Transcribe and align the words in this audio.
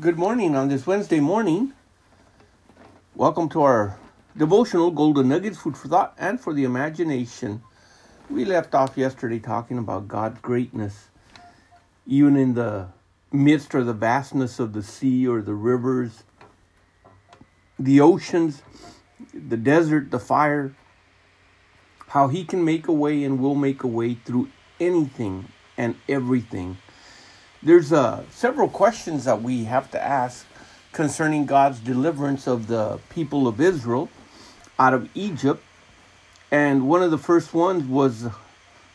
Good 0.00 0.16
morning 0.16 0.56
on 0.56 0.68
this 0.68 0.86
Wednesday 0.86 1.20
morning. 1.20 1.74
Welcome 3.14 3.50
to 3.50 3.60
our 3.60 3.98
devotional 4.34 4.90
Golden 4.90 5.28
Nuggets, 5.28 5.58
food 5.58 5.76
for 5.76 5.86
thought 5.86 6.14
and 6.18 6.40
for 6.40 6.54
the 6.54 6.64
imagination. 6.64 7.62
We 8.30 8.46
left 8.46 8.74
off 8.74 8.96
yesterday 8.96 9.38
talking 9.38 9.76
about 9.76 10.08
God's 10.08 10.40
greatness, 10.40 11.08
even 12.06 12.38
in 12.38 12.54
the 12.54 12.88
midst 13.30 13.74
or 13.74 13.84
the 13.84 13.92
vastness 13.92 14.58
of 14.58 14.72
the 14.72 14.82
sea 14.82 15.28
or 15.28 15.42
the 15.42 15.52
rivers, 15.52 16.22
the 17.78 18.00
oceans, 18.00 18.62
the 19.34 19.58
desert, 19.58 20.10
the 20.10 20.18
fire, 20.18 20.74
how 22.08 22.28
He 22.28 22.46
can 22.46 22.64
make 22.64 22.88
a 22.88 22.92
way 22.92 23.22
and 23.24 23.38
will 23.38 23.54
make 23.54 23.82
a 23.82 23.88
way 23.88 24.14
through 24.14 24.48
anything 24.80 25.48
and 25.76 25.96
everything 26.08 26.78
there's 27.62 27.92
uh, 27.92 28.24
several 28.30 28.68
questions 28.68 29.24
that 29.24 29.42
we 29.42 29.64
have 29.64 29.90
to 29.92 30.02
ask 30.02 30.46
concerning 30.92 31.46
God's 31.46 31.78
deliverance 31.78 32.46
of 32.46 32.66
the 32.66 32.98
people 33.08 33.46
of 33.46 33.60
Israel 33.60 34.08
out 34.78 34.94
of 34.94 35.08
Egypt. 35.14 35.62
And 36.50 36.88
one 36.88 37.02
of 37.02 37.10
the 37.10 37.18
first 37.18 37.54
ones 37.54 37.84
was 37.84 38.26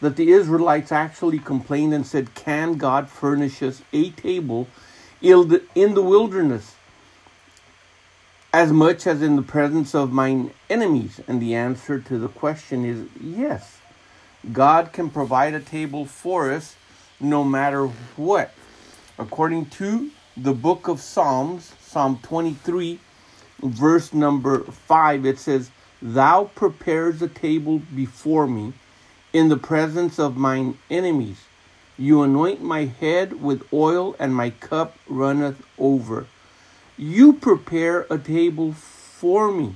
that 0.02 0.16
the 0.16 0.32
Israelites 0.32 0.92
actually 0.92 1.40
complained 1.40 1.94
and 1.94 2.06
said, 2.06 2.36
Can 2.36 2.78
God 2.78 3.10
furnish 3.10 3.64
us 3.64 3.82
a 3.94 4.12
table 4.12 4.68
in 5.22 5.94
the 5.94 6.04
wilderness 6.04 6.76
as 8.54 8.72
much 8.72 9.08
as 9.08 9.22
in 9.22 9.36
the 9.36 9.42
presence 9.42 9.96
of 9.96 10.12
mine 10.12 10.52
enemies? 10.70 11.22
And 11.28 11.42
the 11.42 11.56
answer 11.56 12.00
to 12.00 12.20
the 12.20 12.28
question 12.28 12.86
is 12.86 13.08
yes. 13.20 13.80
God 14.52 14.94
can 14.94 15.10
provide 15.10 15.56
a 15.56 15.60
table 15.60 16.06
for 16.06 16.52
us 16.52 16.76
no 17.20 17.44
matter 17.44 17.88
what. 18.16 18.54
According 19.20 19.68
to 19.68 20.12
the 20.36 20.54
book 20.54 20.88
of 20.88 21.02
Psalms, 21.02 21.74
Psalm 21.82 22.20
23, 22.22 23.00
verse 23.64 24.14
number 24.14 24.60
5, 24.60 25.26
it 25.26 25.40
says, 25.40 25.72
Thou 26.02 26.46
prepares 26.56 27.22
a 27.22 27.28
table 27.28 27.82
before 27.96 28.48
me 28.48 28.74
in 29.34 29.50
the 29.50 29.58
presence 29.58 30.20
of 30.20 30.38
mine 30.38 30.78
enemies. 30.90 31.46
You 31.98 32.22
anoint 32.22 32.62
my 32.62 32.86
head 32.86 33.42
with 33.42 33.64
oil, 33.74 34.16
and 34.20 34.36
my 34.36 34.52
cup 34.52 34.96
runneth 35.08 35.66
over. 35.80 36.28
You 36.96 37.34
prepare 37.34 38.06
a 38.12 38.20
table 38.20 38.74
for 38.74 39.52
me 39.52 39.76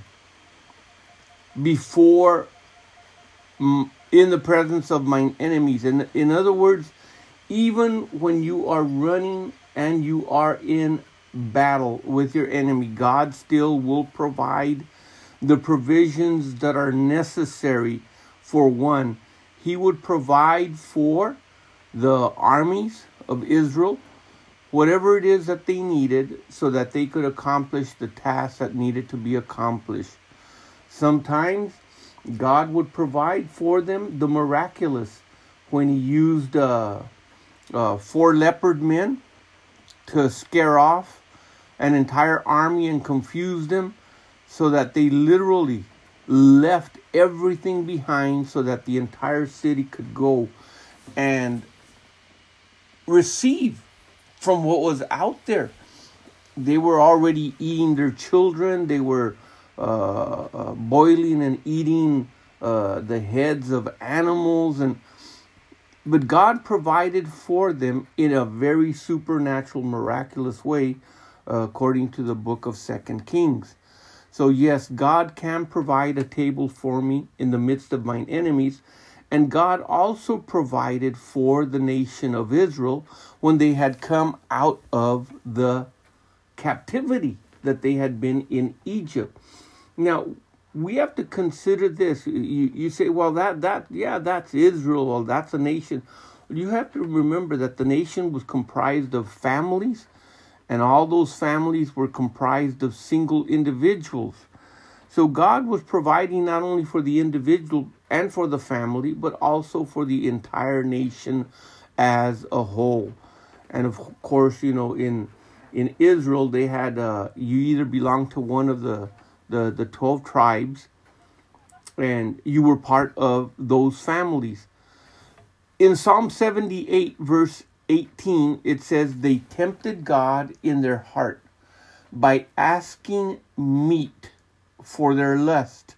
before 1.60 2.48
in 3.60 4.30
the 4.30 4.38
presence 4.38 4.92
of 4.92 5.06
mine 5.06 5.36
enemies. 5.40 5.84
And 5.84 6.08
in 6.14 6.32
other 6.32 6.54
words, 6.54 6.92
even 7.52 8.04
when 8.18 8.42
you 8.44 8.70
are 8.70 8.82
running 8.84 9.52
and 9.76 10.06
you 10.06 10.28
are 10.30 10.58
in 10.66 11.04
battle 11.34 12.00
with 12.06 12.34
your 12.34 12.50
enemy, 12.50 12.88
God 12.88 13.36
still 13.36 13.78
will 13.78 14.06
provide 14.06 14.86
the 15.42 15.58
provisions 15.58 16.56
that 16.56 16.78
are 16.78 16.94
necessary 16.94 18.02
for 18.42 18.70
one. 18.70 19.18
He 19.62 19.76
would 19.76 20.02
provide 20.02 20.80
for 20.80 21.36
the 21.94 22.30
armies 22.38 23.04
of 23.28 23.44
Israel 23.44 24.00
whatever 24.72 25.18
it 25.18 25.26
is 25.26 25.48
that 25.48 25.66
they 25.66 25.82
needed 25.82 26.40
so 26.48 26.70
that 26.70 26.94
they 26.94 27.06
could 27.06 27.26
accomplish 27.26 27.92
the 27.92 28.08
task 28.08 28.60
that 28.60 28.76
needed 28.76 29.10
to 29.10 29.18
be 29.18 29.36
accomplished. 29.36 30.16
Sometimes 30.88 31.74
God 32.38 32.72
would 32.74 32.94
provide 32.94 33.50
for 33.50 33.82
them 33.82 34.20
the 34.20 34.28
miraculous 34.30 35.22
when 35.70 35.90
He 35.90 35.96
used 35.96 36.56
uh, 36.56 37.02
uh, 37.74 37.98
four 37.98 38.36
leopard 38.36 38.82
men 38.82 39.22
to 40.08 40.30
scare 40.30 40.78
off 40.78 41.22
an 41.80 41.96
entire 41.96 42.42
army 42.46 42.88
and 42.88 43.04
confuse 43.04 43.68
them 43.68 43.94
so 44.48 44.70
that 44.70 44.94
they 44.94 45.10
literally 45.10 45.84
left 46.28 46.98
everything 47.14 47.86
behind 47.86 48.48
so 48.48 48.62
that 48.62 48.86
the 48.86 48.98
entire 48.98 49.46
city 49.48 49.84
could 49.84 50.14
go 50.14 50.48
and 51.16 51.64
receive 53.08 53.82
from 54.40 54.64
what 54.64 54.82
was 54.82 55.04
out 55.10 55.46
there. 55.46 55.72
They 56.56 56.78
were 56.78 57.00
already 57.02 57.54
eating 57.60 57.96
their 57.96 58.12
children, 58.12 58.88
they 58.88 59.00
were 59.00 59.36
uh, 59.78 60.48
uh, 60.54 60.74
boiling 60.74 61.42
and 61.42 61.62
eating 61.66 62.30
uh, 62.62 63.00
the 63.00 63.20
heads 63.20 63.72
of 63.72 63.94
animals 64.00 64.80
and 64.80 65.00
but 66.06 66.28
God 66.28 66.66
provided 66.66 67.28
for 67.28 67.74
them 67.74 68.08
in 68.18 68.34
a 68.34 68.46
very 68.46 68.94
supernatural, 68.94 69.84
miraculous 69.84 70.66
way, 70.66 70.98
uh, 71.48 71.58
according 71.58 72.10
to 72.12 72.24
the 72.24 72.36
book 72.36 72.66
of 72.66 72.78
Second 72.78 73.26
Kings. 73.26 73.76
So, 74.32 74.50
yes, 74.50 74.88
God 74.88 75.36
can 75.36 75.66
provide 75.66 76.18
a 76.18 76.24
table 76.24 76.70
for 76.70 77.02
me 77.02 77.28
in 77.38 77.52
the 77.52 77.58
midst 77.58 77.92
of 77.94 78.06
mine 78.06 78.26
enemies. 78.30 78.82
And 79.30 79.52
God 79.52 79.82
also 79.82 80.38
provided 80.38 81.18
for 81.18 81.66
the 81.66 81.80
nation 81.80 82.36
of 82.36 82.52
Israel 82.52 83.06
when 83.40 83.58
they 83.58 83.74
had 83.74 84.02
come 84.02 84.38
out 84.50 84.82
of 84.92 85.34
the 85.46 85.88
captivity 86.56 87.38
that 87.64 87.82
they 87.82 87.94
had 87.94 88.20
been 88.20 88.48
in 88.50 88.76
Egypt. 88.86 89.38
Now, 89.96 90.28
we 90.74 90.96
have 90.96 91.16
to 91.16 91.24
consider 91.24 91.90
this. 91.90 92.28
You, 92.28 92.72
you 92.74 92.90
say, 92.90 93.10
well, 93.10 93.32
that, 93.34 93.62
that, 93.62 93.88
yeah, 93.90 94.20
that's 94.20 94.54
Israel, 94.54 95.08
well, 95.08 95.24
that's 95.24 95.54
a 95.54 95.58
nation. 95.58 96.02
You 96.50 96.70
have 96.70 96.92
to 96.94 97.00
remember 97.00 97.58
that 97.58 97.78
the 97.78 97.86
nation 97.86 98.32
was 98.32 98.44
comprised 98.44 99.14
of 99.14 99.32
families, 99.32 100.08
and 100.70 100.82
all 100.82 101.06
those 101.08 101.34
families 101.34 101.96
were 101.96 102.08
comprised 102.08 102.84
of 102.84 102.96
single 102.96 103.46
individuals. 103.48 104.36
So 105.10 105.28
God 105.28 105.68
was 105.68 105.84
providing 105.84 106.46
not 106.46 106.64
only 106.64 106.86
for 106.86 107.02
the 107.02 107.20
individual 107.20 107.90
and 108.10 108.34
for 108.34 108.48
the 108.48 108.60
family, 108.60 109.14
but 109.14 109.34
also 109.42 109.84
for 109.84 110.06
the 110.06 110.28
entire 110.28 110.84
nation 110.84 111.48
as 111.98 112.46
a 112.52 112.64
whole. 112.64 113.14
And 113.70 113.86
of 113.86 113.98
course, 114.22 114.64
you 114.64 114.74
know, 114.74 114.94
in 114.94 115.28
in 115.74 115.96
Israel, 116.00 116.50
they 116.50 116.68
had 116.68 116.98
uh, 116.98 117.30
you 117.36 117.58
either 117.58 117.86
belong 117.86 118.28
to 118.30 118.40
one 118.42 118.68
of 118.70 118.82
the 118.82 119.10
the, 119.52 119.72
the 119.72 119.86
12 119.86 120.24
tribes, 120.24 120.88
and 121.98 122.42
you 122.44 122.64
were 122.64 122.78
part 122.78 123.14
of 123.16 123.52
those 123.58 124.02
families. 124.02 124.68
In 125.78 125.96
Psalm 125.96 126.30
78, 126.30 127.18
verse 127.20 127.64
18, 127.90 128.62
it 128.64 128.82
says, 128.82 129.18
They 129.18 129.40
tempted 129.50 130.06
God 130.06 130.54
in 130.64 130.82
their 130.82 130.98
heart 130.98 131.42
by 132.12 132.46
asking 132.58 133.40
meat 133.58 134.32
for 134.84 135.14
their 135.14 135.38
lust. 135.38 135.96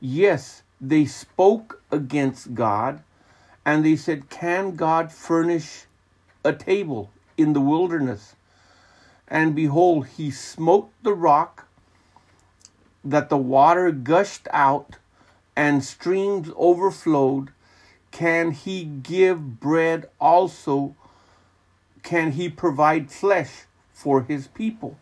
Yes, 0.00 0.62
they 0.80 1.04
spoke 1.04 1.82
against 1.90 2.54
God 2.54 3.02
and 3.64 3.84
they 3.84 3.96
said, 3.96 4.28
Can 4.28 4.76
God 4.76 5.12
furnish 5.12 5.86
a 6.44 6.52
table 6.52 7.10
in 7.36 7.52
the 7.52 7.60
wilderness? 7.60 8.36
And 9.28 9.54
behold, 9.54 10.06
he 10.08 10.30
smote 10.30 10.90
the 11.02 11.14
rock 11.14 11.66
that 13.04 13.28
the 13.28 13.36
water 13.36 13.90
gushed 13.90 14.48
out 14.50 14.96
and 15.54 15.84
streams 15.84 16.50
overflowed, 16.56 17.50
can 18.10 18.52
he 18.52 18.84
give 18.84 19.60
bread 19.60 20.08
also? 20.20 20.96
Can 22.02 22.32
he 22.32 22.48
provide 22.48 23.10
flesh 23.10 23.64
for 23.92 24.22
his 24.22 24.46
people? 24.48 24.98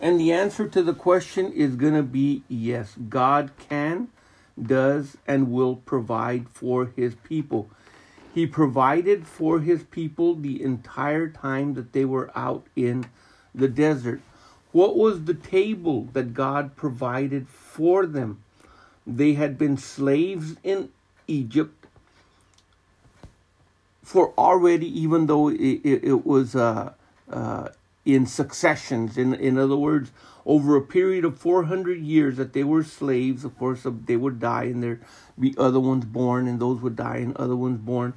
And 0.00 0.18
the 0.18 0.32
answer 0.32 0.66
to 0.66 0.82
the 0.82 0.94
question 0.94 1.52
is 1.52 1.76
going 1.76 1.94
to 1.94 2.02
be 2.02 2.42
yes. 2.48 2.96
God 3.08 3.52
can, 3.56 4.08
does, 4.60 5.16
and 5.26 5.52
will 5.52 5.76
provide 5.76 6.48
for 6.48 6.86
his 6.96 7.14
people. 7.14 7.70
He 8.34 8.46
provided 8.46 9.26
for 9.26 9.60
his 9.60 9.84
people 9.84 10.34
the 10.34 10.62
entire 10.62 11.28
time 11.28 11.74
that 11.74 11.92
they 11.92 12.04
were 12.04 12.30
out 12.34 12.66
in 12.74 13.06
the 13.54 13.68
desert. 13.68 14.22
What 14.72 14.96
was 14.96 15.24
the 15.24 15.34
table 15.34 16.08
that 16.12 16.34
God 16.34 16.76
provided 16.76 17.48
for 17.48 18.06
them? 18.06 18.42
They 19.06 19.34
had 19.34 19.58
been 19.58 19.76
slaves 19.76 20.56
in 20.62 20.90
Egypt 21.26 21.86
for 24.02 24.32
already, 24.36 24.86
even 25.00 25.26
though 25.26 25.48
it, 25.48 25.56
it, 25.56 26.04
it 26.04 26.26
was 26.26 26.56
uh, 26.56 26.92
uh, 27.30 27.68
in 28.04 28.26
successions. 28.26 29.16
In, 29.16 29.34
in 29.34 29.58
other 29.58 29.76
words, 29.76 30.10
over 30.44 30.76
a 30.76 30.82
period 30.82 31.24
of 31.24 31.38
400 31.38 32.00
years 32.00 32.36
that 32.36 32.52
they 32.52 32.64
were 32.64 32.82
slaves, 32.82 33.44
of 33.44 33.56
course, 33.58 33.86
they 34.06 34.16
would 34.16 34.40
die 34.40 34.64
and 34.64 34.82
there 34.82 35.00
be 35.38 35.54
other 35.56 35.80
ones 35.80 36.04
born, 36.04 36.48
and 36.48 36.60
those 36.60 36.80
would 36.80 36.96
die 36.96 37.18
and 37.18 37.36
other 37.36 37.56
ones 37.56 37.78
born. 37.78 38.14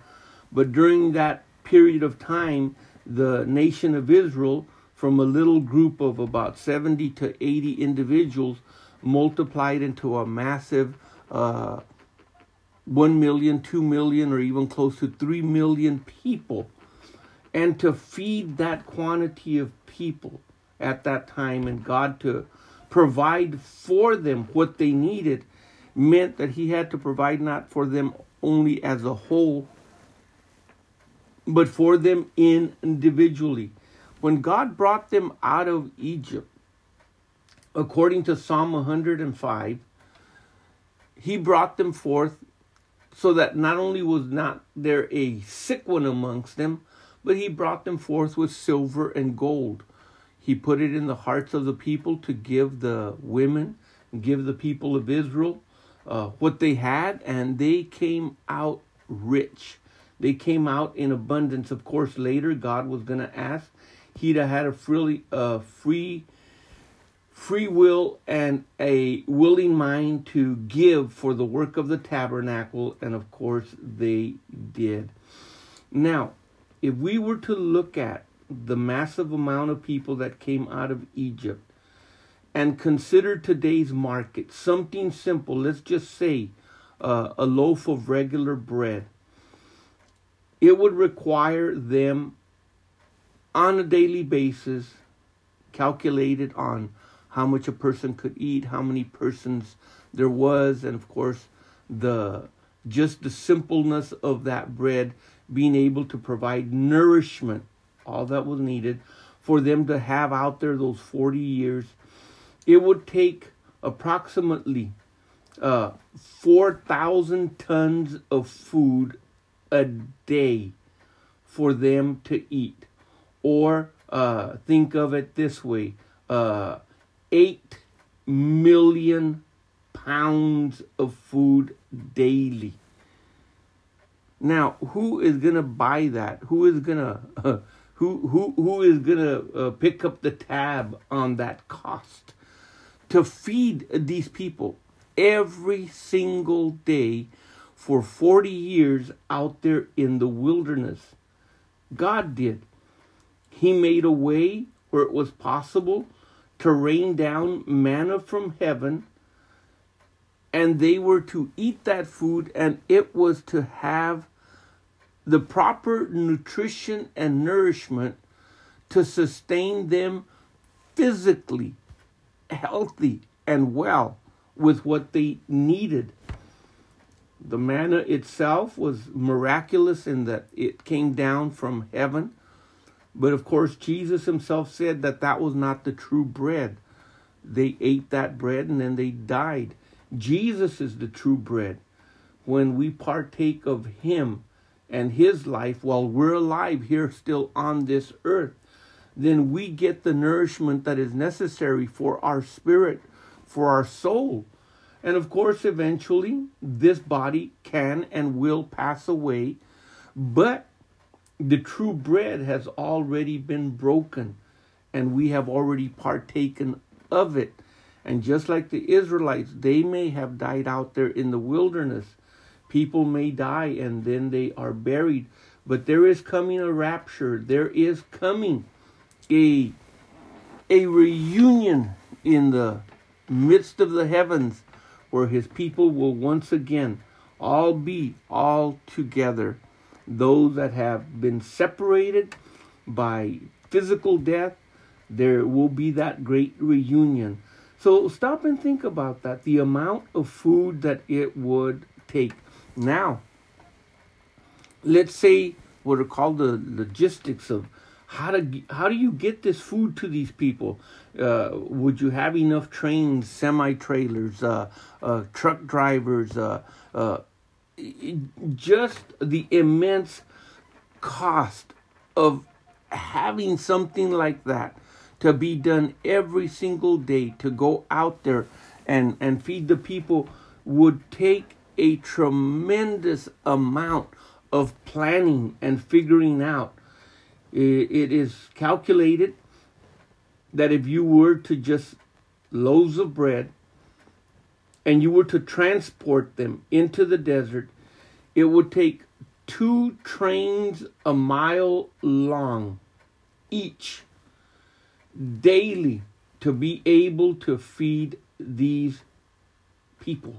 But 0.52 0.72
during 0.72 1.12
that 1.14 1.44
period 1.64 2.04
of 2.04 2.20
time, 2.20 2.76
the 3.06 3.46
nation 3.46 3.94
of 3.94 4.10
Israel 4.10 4.66
from 5.06 5.20
a 5.20 5.24
little 5.24 5.60
group 5.60 6.02
of 6.02 6.18
about 6.18 6.58
70 6.58 7.12
to 7.12 7.36
80 7.40 7.74
individuals 7.74 8.58
multiplied 9.04 9.84
into 9.84 10.18
a 10.18 10.26
massive 10.26 10.96
uh, 11.30 11.82
1 12.86 13.20
million, 13.20 13.62
2 13.62 13.84
million, 13.84 14.34
or 14.34 14.40
even 14.40 14.66
close 14.66 14.98
to 14.98 15.12
3 15.12 15.44
million 15.44 16.00
people. 16.24 16.68
and 17.54 17.80
to 17.80 17.94
feed 17.94 18.58
that 18.58 18.88
quantity 18.88 19.60
of 19.60 19.72
people 19.86 20.42
at 20.80 21.04
that 21.04 21.28
time 21.28 21.68
and 21.68 21.84
God 21.84 22.20
to 22.22 22.48
provide 22.90 23.62
for 23.62 24.16
them 24.16 24.50
what 24.54 24.80
they 24.80 24.92
needed 24.92 25.46
meant 25.94 26.38
that 26.38 26.50
he 26.54 26.72
had 26.72 26.90
to 26.90 26.98
provide 26.98 27.42
not 27.42 27.70
for 27.70 27.86
them 27.86 28.16
only 28.42 28.84
as 28.84 29.06
a 29.06 29.14
whole 29.14 29.68
but 31.46 31.68
for 31.68 31.96
them 31.96 32.32
individually 32.36 33.72
when 34.26 34.42
God 34.42 34.76
brought 34.76 35.12
them 35.12 35.34
out 35.44 35.68
of 35.68 35.92
Egypt 36.00 36.50
according 37.76 38.24
to 38.24 38.36
Psalm 38.36 38.72
105 38.72 39.78
he 41.16 41.38
brought 41.38 41.78
them 41.78 41.94
forth 41.94 42.38
so 43.16 43.34
that 43.34 43.56
not 43.56 43.78
only 43.78 44.02
was 44.02 44.26
not 44.26 44.64
there 44.76 45.08
a 45.12 45.42
sick 45.42 45.88
one 45.88 46.08
amongst 46.08 46.58
them 46.58 46.82
but 47.24 47.36
he 47.36 47.48
brought 47.48 47.86
them 47.86 48.00
forth 48.00 48.36
with 48.36 48.52
silver 48.52 49.12
and 49.12 49.38
gold 49.38 49.84
he 50.46 50.56
put 50.56 50.80
it 50.82 50.96
in 50.96 51.08
the 51.08 51.16
hearts 51.16 51.54
of 51.54 51.66
the 51.66 51.74
people 51.74 52.18
to 52.18 52.32
give 52.32 52.80
the 52.80 53.16
women, 53.20 53.78
give 54.22 54.46
the 54.46 54.54
people 54.54 54.96
of 54.96 55.10
Israel 55.10 55.62
uh, 56.06 56.28
what 56.38 56.60
they 56.60 56.76
had, 56.76 57.20
and 57.26 57.58
they 57.58 57.84
came 57.84 58.38
out 58.48 58.82
rich. 59.10 59.80
They 60.20 60.34
came 60.34 60.68
out 60.68 60.96
in 60.96 61.12
abundance. 61.12 61.72
Of 61.72 61.84
course, 61.84 62.20
later 62.20 62.54
God 62.54 62.88
was 62.88 63.02
going 63.02 63.22
to 63.22 63.36
ask. 63.36 63.72
He'd 64.18 64.38
had 64.38 64.66
a 64.66 64.72
freely, 64.72 65.24
uh, 65.32 65.60
free, 65.60 66.24
free 67.32 67.68
will 67.68 68.20
and 68.26 68.64
a 68.80 69.24
willing 69.28 69.76
mind 69.76 70.26
to 70.28 70.56
give 70.56 71.12
for 71.12 71.34
the 71.34 71.46
work 71.46 71.76
of 71.76 71.90
the 71.90 71.98
tabernacle, 71.98 72.96
and 73.02 73.14
of 73.14 73.30
course 73.30 73.76
they 73.82 74.36
did. 74.74 75.12
Now, 75.92 76.32
if 76.82 76.96
we 76.96 77.18
were 77.18 77.38
to 77.38 77.56
look 77.56 77.98
at 77.98 78.26
the 78.50 78.78
massive 78.78 79.32
amount 79.32 79.72
of 79.72 79.84
people 79.84 80.16
that 80.18 80.40
came 80.40 80.68
out 80.70 80.92
of 80.92 81.06
Egypt 81.16 81.62
and 82.54 82.80
consider 82.80 83.36
today's 83.36 83.92
market 83.92 84.52
something 84.52 85.12
simple, 85.12 85.58
let's 85.58 85.82
just 85.82 86.12
say 86.12 86.50
uh, 87.02 87.34
a 87.38 87.46
loaf 87.46 87.88
of 87.88 88.08
regular 88.08 88.56
bread, 88.56 89.06
it 90.62 90.78
would 90.78 90.94
require 90.94 91.76
them 91.76 92.38
on 93.56 93.80
a 93.80 93.84
daily 93.84 94.22
basis, 94.22 94.94
calculated 95.72 96.54
on 96.56 96.94
how 97.30 97.48
much 97.48 97.68
a 97.68 97.72
person 97.72 98.14
could 98.14 98.34
eat, 98.38 98.66
how 98.66 98.82
many 98.82 99.06
persons 99.06 99.78
there 100.14 100.30
was, 100.30 100.84
and 100.84 100.94
of 100.94 101.08
course, 101.10 101.46
the 101.90 102.48
just 102.88 103.24
the 103.24 103.30
simpleness 103.32 104.12
of 104.12 104.44
that 104.44 104.76
bread 104.76 105.14
being 105.52 105.76
able 105.76 106.06
to 106.06 106.18
provide 106.18 106.72
nourishment 106.72 107.66
all 108.06 108.26
that 108.28 108.46
was 108.46 108.60
needed 108.60 109.00
for 109.40 109.60
them 109.60 109.88
to 109.88 109.98
have 110.00 110.32
out 110.32 110.60
there 110.60 110.76
those 110.76 111.00
40 111.00 111.40
years. 111.40 111.86
It 112.68 112.82
would 112.84 113.08
take 113.08 113.48
approximately 113.82 114.92
uh, 115.62 115.92
4,000 116.18 117.58
tons 117.58 118.20
of 118.30 118.50
food 118.50 119.20
a 119.72 119.86
day 119.86 120.72
for 121.44 121.74
them 121.74 122.22
to 122.26 122.44
eat. 122.50 122.86
Or 123.46 123.92
uh, 124.10 124.58
think 124.66 124.96
of 124.96 125.14
it 125.14 125.36
this 125.36 125.64
way 125.64 125.94
uh, 126.30 126.80
8 127.32 127.78
million 128.26 129.44
pounds 129.94 130.82
of 130.98 131.14
food 131.14 131.76
daily. 132.16 132.74
Now, 134.40 134.78
who 134.90 135.20
is 135.20 135.38
going 135.38 135.54
to 135.54 135.62
buy 135.62 136.08
that? 136.08 136.40
Who 136.48 136.66
is 136.66 136.80
going 136.80 136.98
to 137.44 137.62
who 137.96 138.28
who 138.28 138.54
who 138.56 138.82
is 138.82 139.00
gonna 139.00 139.42
uh, 139.56 139.72
pick 139.72 140.04
up 140.04 140.22
the 140.22 140.32
tab 140.32 141.00
on 141.10 141.38
that 141.38 141.68
cost 141.68 142.34
to 143.10 143.24
feed 143.24 143.88
these 143.90 144.28
people 144.28 144.78
every 145.18 145.88
single 145.88 146.72
day 146.72 147.28
for 147.74 148.02
40 148.02 148.50
years 148.50 149.12
out 149.30 149.62
there 149.62 149.88
in 149.96 150.20
the 150.20 150.28
wilderness 150.28 151.16
god 151.96 152.36
did 152.36 152.64
he 153.56 153.74
made 153.74 154.06
a 154.06 154.12
way 154.12 154.66
where 154.90 155.04
it 155.04 155.12
was 155.12 155.32
possible 155.32 156.06
to 156.60 156.72
rain 156.72 157.16
down 157.16 157.64
manna 157.66 158.20
from 158.20 158.56
heaven 158.60 159.06
and 160.54 160.80
they 160.80 160.98
were 160.98 161.20
to 161.20 161.52
eat 161.58 161.84
that 161.84 162.08
food 162.08 162.52
and 162.56 162.80
it 162.88 163.14
was 163.14 163.42
to 163.42 163.64
have 163.64 164.26
the 165.26 165.40
proper 165.40 166.08
nutrition 166.10 167.10
and 167.16 167.44
nourishment 167.44 168.16
to 168.90 169.04
sustain 169.04 169.90
them 169.90 170.26
physically 170.96 171.74
healthy 172.50 173.22
and 173.46 173.76
well 173.76 174.18
with 174.56 174.86
what 174.86 175.12
they 175.12 175.38
needed. 175.48 176.14
The 177.48 177.58
manna 177.58 177.98
itself 177.98 178.78
was 178.78 179.08
miraculous 179.14 180.08
in 180.08 180.26
that 180.26 180.46
it 180.56 180.86
came 180.86 181.14
down 181.14 181.52
from 181.52 181.90
heaven. 181.94 182.32
But 183.16 183.34
of 183.34 183.46
course, 183.46 183.76
Jesus 183.76 184.26
himself 184.26 184.72
said 184.74 185.02
that 185.02 185.22
that 185.22 185.40
was 185.40 185.56
not 185.56 185.84
the 185.84 185.94
true 185.94 186.26
bread. 186.26 186.78
They 187.44 187.78
ate 187.80 188.10
that 188.10 188.38
bread 188.38 188.68
and 188.68 188.82
then 188.82 188.98
they 188.98 189.12
died. 189.12 189.74
Jesus 190.16 190.82
is 190.82 190.98
the 190.98 191.08
true 191.08 191.38
bread. 191.38 191.80
When 192.44 192.76
we 192.76 192.90
partake 192.90 193.66
of 193.66 193.86
him, 194.02 194.44
and 194.90 195.14
his 195.14 195.48
life 195.48 195.84
while 195.84 196.08
we're 196.08 196.34
alive 196.34 196.84
here 196.84 197.10
still 197.12 197.52
on 197.56 197.86
this 197.86 198.14
earth, 198.24 198.54
then 199.18 199.52
we 199.52 199.70
get 199.70 200.04
the 200.04 200.14
nourishment 200.14 200.84
that 200.84 201.00
is 201.00 201.14
necessary 201.14 201.86
for 201.86 202.24
our 202.24 202.44
spirit, 202.44 203.02
for 203.46 203.70
our 203.70 203.86
soul. 203.86 204.46
And 205.02 205.16
of 205.16 205.30
course, 205.30 205.66
eventually, 205.66 206.46
this 206.62 207.00
body 207.00 207.52
can 207.64 208.06
and 208.12 208.38
will 208.38 208.64
pass 208.64 209.08
away, 209.08 209.56
but 210.16 210.68
the 211.40 211.58
true 211.58 211.94
bread 211.94 212.42
has 212.42 212.68
already 212.68 213.38
been 213.38 213.72
broken, 213.72 214.38
and 214.94 215.14
we 215.14 215.30
have 215.30 215.50
already 215.50 215.90
partaken 215.90 216.80
of 217.12 217.38
it. 217.38 217.54
And 218.04 218.24
just 218.24 218.50
like 218.50 218.70
the 218.70 218.92
Israelites, 218.92 219.52
they 219.54 219.84
may 219.84 220.10
have 220.10 220.38
died 220.38 220.68
out 220.68 220.94
there 220.94 221.08
in 221.08 221.32
the 221.32 221.40
wilderness 221.40 222.06
People 222.76 223.06
may 223.06 223.32
die 223.32 223.68
and 223.80 224.04
then 224.04 224.32
they 224.32 224.52
are 224.58 224.74
buried. 224.74 225.28
But 225.66 225.86
there 225.86 226.06
is 226.06 226.22
coming 226.22 226.60
a 226.60 226.72
rapture. 226.72 227.42
There 227.44 227.70
is 227.70 228.04
coming 228.12 228.66
a, 229.32 229.72
a 230.70 230.86
reunion 230.86 231.92
in 232.24 232.52
the 232.52 232.82
midst 233.30 233.80
of 233.80 233.92
the 233.92 234.08
heavens 234.08 234.64
where 235.10 235.28
his 235.28 235.48
people 235.48 235.90
will 235.90 236.14
once 236.14 236.52
again 236.52 237.02
all 237.40 237.74
be 237.74 238.16
all 238.30 238.80
together. 238.86 239.58
Those 240.08 240.56
that 240.56 240.74
have 240.74 241.20
been 241.20 241.42
separated 241.42 242.36
by 242.86 243.40
physical 243.70 244.18
death, 244.18 244.54
there 245.10 245.46
will 245.46 245.70
be 245.70 245.92
that 245.92 246.24
great 246.24 246.56
reunion. 246.60 247.42
So 247.80 248.08
stop 248.08 248.46
and 248.46 248.62
think 248.62 248.84
about 248.84 249.22
that 249.24 249.44
the 249.44 249.58
amount 249.58 250.06
of 250.14 250.30
food 250.30 250.82
that 250.84 251.02
it 251.08 251.36
would 251.38 251.86
take. 252.08 252.34
Now, 252.76 253.22
let's 254.84 255.16
say 255.16 255.56
what 255.84 256.00
are 256.00 256.06
called 256.06 256.38
the 256.38 256.62
logistics 256.66 257.50
of 257.50 257.68
how 258.08 258.32
to 258.32 258.62
how 258.70 258.88
do 258.88 258.96
you 258.96 259.12
get 259.12 259.44
this 259.44 259.60
food 259.60 259.98
to 259.98 260.08
these 260.08 260.32
people? 260.32 260.80
Uh, 261.20 261.50
would 261.54 262.02
you 262.02 262.12
have 262.12 262.36
enough 262.36 262.70
trains, 262.70 263.30
semi 263.30 263.74
trailers, 263.74 264.44
uh, 264.44 264.70
uh, 265.02 265.24
truck 265.34 265.66
drivers? 265.66 266.38
Just 268.56 269.14
the 269.20 269.48
immense 269.52 270.22
cost 271.02 271.74
of 272.16 272.46
having 272.90 273.58
something 273.58 274.12
like 274.12 274.44
that 274.46 274.78
to 275.20 275.34
be 275.34 275.56
done 275.56 275.94
every 276.04 276.48
single 276.48 276.98
day 276.98 277.36
to 277.40 277.52
go 277.52 277.84
out 277.92 278.24
there 278.24 278.48
and 278.86 279.18
and 279.20 279.44
feed 279.44 279.68
the 279.68 279.76
people 279.76 280.30
would 280.64 281.10
take 281.12 281.56
a 281.78 281.98
tremendous 281.98 283.28
amount 283.46 284.10
of 284.52 284.74
planning 284.86 285.58
and 285.62 285.84
figuring 285.84 286.42
out. 286.42 286.74
It 287.52 288.12
is 288.12 288.50
calculated 288.54 289.36
that 290.54 290.72
if 290.72 290.88
you 290.88 291.04
were 291.04 291.36
to 291.36 291.56
just 291.56 291.96
loaves 292.52 292.98
of 292.98 293.14
bread 293.14 293.50
and 294.86 295.02
you 295.02 295.12
were 295.12 295.24
to 295.24 295.40
transport 295.40 296.36
them 296.36 296.64
into 296.70 297.06
the 297.06 297.18
desert, 297.18 297.70
it 298.36 298.46
would 298.46 298.72
take 298.72 299.02
two 299.48 299.98
trains 300.04 300.84
a 301.06 301.14
mile 301.14 301.90
long 302.02 302.80
each 303.50 304.04
daily 305.42 306.02
to 306.40 306.52
be 306.52 306.82
able 306.86 307.36
to 307.36 307.58
feed 307.58 308.18
these 308.40 309.02
people 310.00 310.36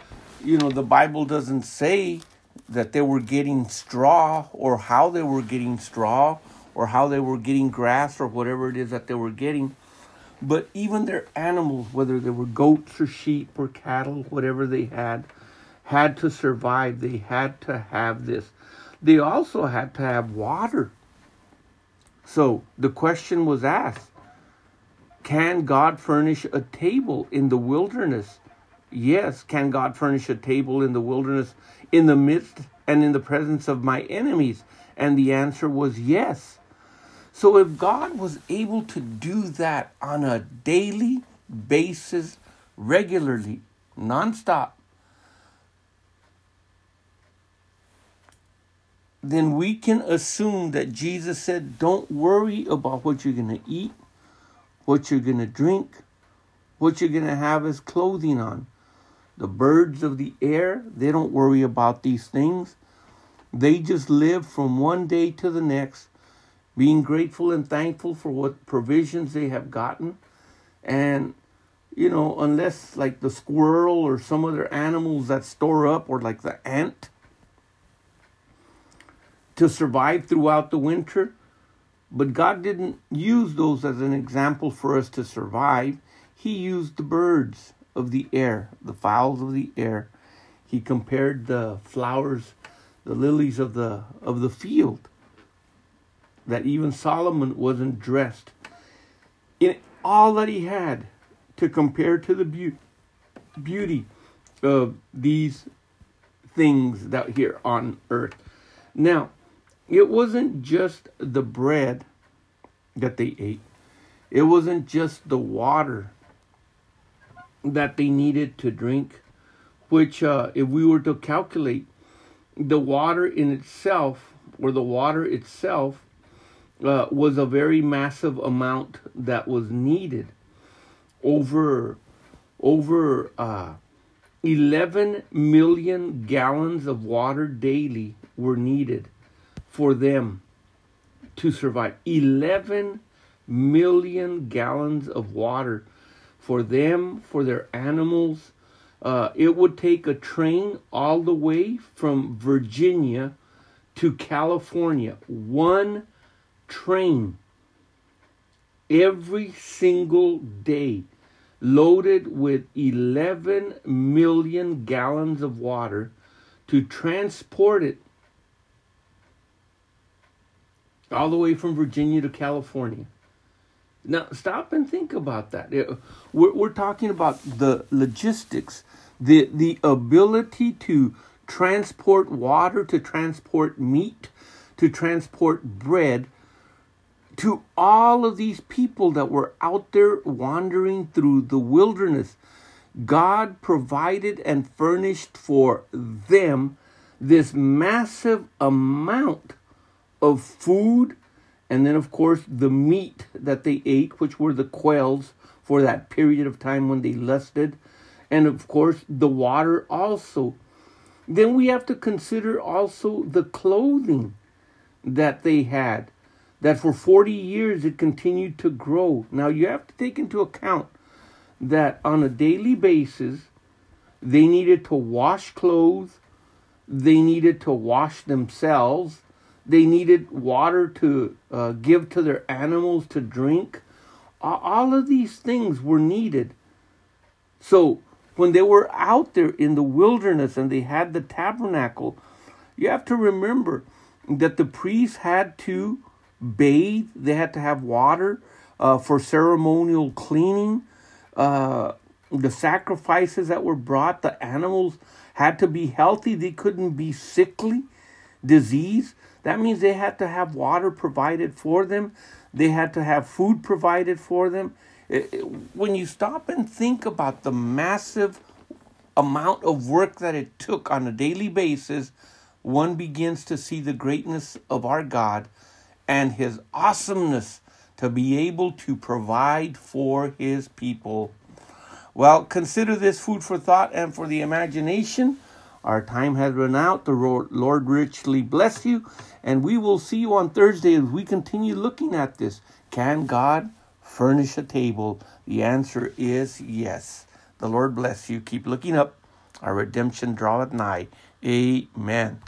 you 0.42 0.58
know 0.58 0.70
the 0.70 0.82
bible 0.82 1.24
doesn't 1.24 1.62
say 1.62 2.20
that 2.68 2.92
they 2.92 3.00
were 3.00 3.20
getting 3.20 3.68
straw 3.68 4.48
or 4.52 4.78
how 4.78 5.08
they 5.10 5.22
were 5.22 5.42
getting 5.42 5.78
straw 5.78 6.38
or 6.74 6.88
how 6.88 7.08
they 7.08 7.18
were 7.18 7.38
getting 7.38 7.70
grass 7.70 8.20
or 8.20 8.26
whatever 8.26 8.68
it 8.68 8.76
is 8.76 8.90
that 8.90 9.06
they 9.06 9.14
were 9.14 9.30
getting. 9.30 9.74
But 10.40 10.68
even 10.74 11.06
their 11.06 11.26
animals 11.34 11.88
whether 11.92 12.20
they 12.20 12.30
were 12.30 12.46
goats 12.46 13.00
or 13.00 13.06
sheep 13.06 13.50
or 13.58 13.68
cattle 13.68 14.24
whatever 14.30 14.66
they 14.66 14.84
had 14.86 15.24
had 15.84 16.16
to 16.18 16.30
survive. 16.30 17.00
They 17.00 17.18
had 17.18 17.60
to 17.62 17.78
have 17.90 18.26
this. 18.26 18.50
They 19.02 19.18
also 19.18 19.66
had 19.66 19.94
to 19.94 20.02
have 20.02 20.32
water 20.32 20.90
so 22.28 22.62
the 22.76 22.90
question 22.90 23.46
was 23.46 23.64
asked 23.64 24.10
Can 25.22 25.64
God 25.64 25.98
furnish 25.98 26.44
a 26.52 26.60
table 26.60 27.26
in 27.30 27.48
the 27.48 27.56
wilderness? 27.56 28.38
Yes, 28.90 29.42
can 29.42 29.70
God 29.70 29.96
furnish 29.96 30.28
a 30.28 30.34
table 30.34 30.82
in 30.82 30.92
the 30.92 31.00
wilderness 31.00 31.54
in 31.90 32.04
the 32.04 32.16
midst 32.16 32.58
and 32.86 33.02
in 33.02 33.12
the 33.12 33.18
presence 33.18 33.66
of 33.66 33.82
my 33.82 34.02
enemies? 34.02 34.62
And 34.94 35.18
the 35.18 35.32
answer 35.32 35.70
was 35.70 35.98
yes. 35.98 36.58
So 37.32 37.56
if 37.56 37.78
God 37.78 38.18
was 38.18 38.40
able 38.50 38.82
to 38.82 39.00
do 39.00 39.44
that 39.44 39.94
on 40.02 40.22
a 40.22 40.40
daily 40.40 41.22
basis, 41.66 42.36
regularly, 42.76 43.62
nonstop, 43.98 44.72
then 49.30 49.56
we 49.56 49.74
can 49.74 50.00
assume 50.02 50.70
that 50.72 50.92
Jesus 50.92 51.42
said, 51.42 51.78
Don't 51.78 52.10
worry 52.10 52.66
about 52.66 53.04
what 53.04 53.24
you're 53.24 53.34
going 53.34 53.58
to 53.58 53.70
eat, 53.70 53.92
what 54.84 55.10
you're 55.10 55.20
going 55.20 55.38
to 55.38 55.46
drink, 55.46 55.98
what 56.78 57.00
you're 57.00 57.10
going 57.10 57.26
to 57.26 57.36
have 57.36 57.66
as 57.66 57.80
clothing 57.80 58.40
on. 58.40 58.66
The 59.36 59.48
birds 59.48 60.02
of 60.02 60.18
the 60.18 60.34
air, 60.42 60.82
they 60.96 61.12
don't 61.12 61.32
worry 61.32 61.62
about 61.62 62.02
these 62.02 62.26
things. 62.26 62.76
They 63.52 63.78
just 63.78 64.10
live 64.10 64.46
from 64.46 64.78
one 64.78 65.06
day 65.06 65.30
to 65.32 65.50
the 65.50 65.60
next, 65.60 66.08
being 66.76 67.02
grateful 67.02 67.50
and 67.50 67.68
thankful 67.68 68.14
for 68.14 68.30
what 68.30 68.66
provisions 68.66 69.32
they 69.32 69.48
have 69.48 69.70
gotten. 69.70 70.18
And, 70.84 71.34
you 71.94 72.08
know, 72.08 72.38
unless 72.40 72.96
like 72.96 73.20
the 73.20 73.30
squirrel 73.30 73.98
or 73.98 74.18
some 74.18 74.44
other 74.44 74.72
animals 74.72 75.28
that 75.28 75.44
store 75.44 75.86
up, 75.86 76.08
or 76.08 76.20
like 76.20 76.42
the 76.42 76.66
ant, 76.66 77.08
to 79.58 79.68
survive 79.68 80.26
throughout 80.26 80.70
the 80.70 80.78
winter. 80.78 81.32
But 82.12 82.32
God 82.32 82.62
didn't 82.62 83.00
use 83.10 83.54
those 83.54 83.84
as 83.84 84.00
an 84.00 84.12
example 84.12 84.70
for 84.70 84.96
us 84.96 85.08
to 85.10 85.24
survive. 85.24 85.98
He 86.34 86.52
used 86.52 86.96
the 86.96 87.02
birds 87.02 87.74
of 87.94 88.12
the 88.12 88.28
air, 88.32 88.70
the 88.80 88.94
fowls 88.94 89.42
of 89.42 89.52
the 89.52 89.70
air. 89.76 90.08
He 90.64 90.80
compared 90.80 91.46
the 91.46 91.80
flowers, 91.82 92.54
the 93.04 93.14
lilies 93.14 93.58
of 93.58 93.74
the 93.74 94.04
of 94.22 94.40
the 94.40 94.48
field. 94.48 95.08
That 96.46 96.64
even 96.64 96.92
Solomon 96.92 97.56
wasn't 97.56 97.98
dressed 97.98 98.52
in 99.58 99.76
all 100.04 100.34
that 100.34 100.48
he 100.48 100.66
had 100.66 101.08
to 101.56 101.68
compare 101.68 102.16
to 102.16 102.34
the 102.34 102.44
be- 102.44 102.78
beauty 103.60 104.06
of 104.62 104.94
these 105.12 105.64
things 106.54 107.08
that 107.08 107.30
here 107.36 107.58
on 107.64 107.98
earth. 108.08 108.36
Now, 108.94 109.30
it 109.88 110.08
wasn't 110.08 110.62
just 110.62 111.08
the 111.18 111.42
bread 111.42 112.04
that 112.94 113.16
they 113.16 113.34
ate, 113.38 113.60
it 114.30 114.42
wasn't 114.42 114.86
just 114.86 115.28
the 115.28 115.38
water 115.38 116.10
that 117.64 117.96
they 117.96 118.08
needed 118.08 118.58
to 118.58 118.70
drink, 118.70 119.22
which, 119.88 120.22
uh, 120.22 120.50
if 120.54 120.68
we 120.68 120.84
were 120.84 121.00
to 121.00 121.14
calculate 121.14 121.86
the 122.56 122.78
water 122.78 123.26
in 123.26 123.50
itself, 123.50 124.34
or 124.60 124.70
the 124.70 124.82
water 124.82 125.24
itself, 125.24 126.02
uh, 126.84 127.06
was 127.10 127.38
a 127.38 127.46
very 127.46 127.80
massive 127.80 128.38
amount 128.38 128.98
that 129.14 129.48
was 129.48 129.70
needed. 129.70 130.28
Over, 131.24 131.96
over 132.60 133.32
uh, 133.38 133.74
11 134.42 135.22
million 135.32 136.22
gallons 136.24 136.86
of 136.86 137.04
water 137.04 137.46
daily 137.48 138.14
were 138.36 138.56
needed 138.56 139.08
for 139.78 139.94
them 139.94 140.42
to 141.36 141.52
survive. 141.52 141.94
11 142.04 142.98
million 143.46 144.48
gallons 144.48 145.06
of 145.06 145.34
water 145.34 145.84
for 146.40 146.64
them, 146.64 147.20
for 147.20 147.44
their 147.44 147.68
animals. 147.72 148.50
Uh, 149.00 149.28
it 149.36 149.54
would 149.54 149.78
take 149.78 150.04
a 150.08 150.14
train 150.14 150.80
all 150.92 151.22
the 151.22 151.32
way 151.32 151.76
from 151.94 152.36
Virginia 152.36 153.34
to 153.94 154.10
California. 154.14 155.16
One 155.28 156.08
train 156.66 157.38
every 158.90 159.52
single 159.52 160.38
day 160.38 161.04
loaded 161.60 162.36
with 162.36 162.66
11 162.74 163.74
million 163.84 164.84
gallons 164.84 165.40
of 165.40 165.60
water 165.60 166.10
to 166.66 166.82
transport 166.82 167.84
it 167.84 168.02
all 171.10 171.30
the 171.30 171.36
way 171.36 171.54
from 171.54 171.74
Virginia 171.74 172.20
to 172.20 172.28
California. 172.28 173.06
Now, 174.04 174.26
stop 174.32 174.72
and 174.72 174.88
think 174.88 175.12
about 175.12 175.50
that. 175.50 175.74
Uh, 175.74 175.96
we're, 176.32 176.54
we're 176.54 176.68
talking 176.70 177.10
about 177.10 177.40
the 177.42 177.84
logistics, 177.90 178.84
the, 179.20 179.48
the 179.52 179.78
ability 179.82 180.72
to 180.72 181.14
transport 181.46 182.30
water, 182.30 182.84
to 182.84 182.98
transport 182.98 183.78
meat, 183.78 184.28
to 184.76 184.88
transport 184.88 185.62
bread 185.62 186.26
to 187.38 187.62
all 187.76 188.26
of 188.26 188.36
these 188.36 188.60
people 188.60 189.12
that 189.12 189.30
were 189.30 189.52
out 189.60 189.92
there 189.92 190.16
wandering 190.24 191.06
through 191.14 191.42
the 191.42 191.58
wilderness. 191.58 192.36
God 193.06 193.60
provided 193.62 194.40
and 194.40 194.68
furnished 194.70 195.36
for 195.36 195.84
them 195.92 196.76
this 197.20 197.54
massive 197.54 198.44
amount 198.60 199.52
of 200.20 200.40
food, 200.42 201.16
and 201.70 201.86
then, 201.86 201.96
of 201.96 202.10
course, 202.10 202.42
the 202.48 202.70
meat 202.70 203.26
that 203.34 203.64
they 203.64 203.82
ate, 203.84 204.20
which 204.20 204.38
were 204.40 204.52
the 204.52 204.64
quails 204.64 205.32
for 205.62 205.82
that 205.82 206.08
period 206.08 206.46
of 206.46 206.58
time 206.58 206.88
when 206.88 207.02
they 207.02 207.12
lusted, 207.12 207.76
and 208.30 208.46
of 208.46 208.66
course, 208.68 209.04
the 209.08 209.28
water 209.28 209.86
also. 209.90 210.54
Then 211.26 211.54
we 211.54 211.66
have 211.66 211.84
to 211.86 211.94
consider 211.94 212.60
also 212.60 213.22
the 213.24 213.44
clothing 213.44 214.34
that 215.04 215.42
they 215.42 215.64
had, 215.64 216.10
that 216.60 216.80
for 216.80 216.92
40 216.92 217.32
years 217.32 217.84
it 217.84 217.98
continued 217.98 218.58
to 218.58 218.70
grow. 218.70 219.26
Now, 219.30 219.48
you 219.48 219.68
have 219.68 219.86
to 219.86 219.94
take 219.94 220.18
into 220.18 220.40
account 220.40 220.88
that 221.60 222.00
on 222.04 222.22
a 222.22 222.28
daily 222.28 222.74
basis, 222.74 223.40
They 224.22 224.46
needed 224.46 224.84
to 224.86 224.94
wash 224.94 225.52
clothes. 225.52 226.18
They 226.86 227.20
needed 227.20 227.60
to 227.62 227.72
wash 227.72 228.22
themselves. 228.22 229.22
They 229.68 229.84
needed 229.84 230.30
water 230.30 230.88
to 230.88 231.36
uh, 231.52 231.72
give 231.72 232.08
to 232.10 232.22
their 232.22 232.50
animals 232.50 233.06
to 233.08 233.20
drink. 233.20 233.82
All 234.40 234.94
of 234.94 235.08
these 235.08 235.36
things 235.36 235.82
were 235.82 235.98
needed. 235.98 236.54
So 237.60 238.00
when 238.36 238.52
they 238.52 238.62
were 238.62 238.90
out 238.92 239.34
there 239.34 239.50
in 239.50 239.74
the 239.74 239.82
wilderness 239.82 240.56
and 240.56 240.70
they 240.70 240.80
had 240.80 241.12
the 241.12 241.20
tabernacle, 241.20 242.16
you 242.76 242.88
have 242.88 243.04
to 243.06 243.16
remember 243.16 243.84
that 244.28 244.56
the 244.56 244.64
priests 244.64 245.16
had 245.18 245.58
to 245.58 245.98
bathe, 246.56 247.08
they 247.16 247.34
had 247.34 247.52
to 247.54 247.60
have 247.60 247.82
water 247.82 248.40
uh, 248.78 248.96
for 248.96 249.18
ceremonial 249.18 250.12
cleaning. 250.12 250.82
Uh, 251.36 251.92
the 252.30 252.50
sacrifices 252.50 253.48
that 253.48 253.64
were 253.64 253.74
brought, 253.74 254.22
the 254.22 254.42
animals 254.42 254.98
had 255.34 255.58
to 255.58 255.66
be 255.66 255.86
healthy, 255.86 256.34
they 256.34 256.52
couldn't 256.52 256.90
be 256.90 257.12
sickly, 257.12 257.84
disease. 258.44 259.14
That 259.42 259.60
means 259.60 259.80
they 259.80 259.94
had 259.94 260.18
to 260.18 260.28
have 260.28 260.54
water 260.54 260.90
provided 260.90 261.54
for 261.54 261.84
them, 261.84 262.12
they 262.52 262.70
had 262.70 262.94
to 262.94 263.04
have 263.04 263.26
food 263.26 263.62
provided 263.62 264.20
for 264.20 264.50
them. 264.50 264.74
It, 265.08 265.28
it, 265.32 265.40
when 265.74 265.94
you 265.94 266.06
stop 266.06 266.48
and 266.48 266.68
think 266.68 267.06
about 267.06 267.42
the 267.42 267.52
massive 267.52 268.40
amount 269.16 269.64
of 269.64 269.88
work 269.88 270.16
that 270.16 270.34
it 270.34 270.58
took 270.58 270.90
on 270.90 271.06
a 271.06 271.12
daily 271.12 271.48
basis, 271.48 272.12
one 272.62 272.94
begins 272.94 273.44
to 273.46 273.56
see 273.56 273.80
the 273.80 273.92
greatness 273.92 274.58
of 274.68 274.84
our 274.84 275.02
God 275.02 275.48
and 276.06 276.32
his 276.32 276.60
awesomeness 276.74 277.60
to 277.96 278.08
be 278.08 278.38
able 278.38 278.72
to 278.72 278.96
provide 278.96 279.76
for 279.76 280.34
his 280.38 280.68
people. 280.68 281.32
Well, 282.14 282.44
consider 282.44 282.96
this 282.96 283.20
food 283.20 283.44
for 283.44 283.58
thought 283.58 283.90
and 283.94 284.14
for 284.14 284.26
the 284.26 284.40
imagination. 284.40 285.38
Our 285.84 286.02
time 286.04 286.34
has 286.34 286.54
run 286.54 286.76
out. 286.76 287.04
The 287.04 287.12
Lord 287.12 287.88
richly 287.88 288.42
bless 288.42 288.84
you. 288.84 289.06
And 289.42 289.62
we 289.62 289.78
will 289.78 289.98
see 289.98 290.18
you 290.18 290.34
on 290.34 290.50
Thursday 290.50 290.94
as 290.94 291.02
we 291.02 291.24
continue 291.24 291.74
looking 291.74 292.14
at 292.14 292.38
this. 292.38 292.60
Can 292.90 293.26
God 293.26 293.70
furnish 294.02 294.58
a 294.58 294.62
table? 294.62 295.20
The 295.46 295.62
answer 295.62 296.12
is 296.18 296.60
yes. 296.60 297.26
The 297.58 297.68
Lord 297.68 297.94
bless 297.94 298.28
you. 298.28 298.40
Keep 298.40 298.66
looking 298.66 298.96
up. 298.96 299.14
Our 299.62 299.74
redemption 299.74 300.34
draweth 300.34 300.72
nigh. 300.72 301.08
Amen. 301.44 302.40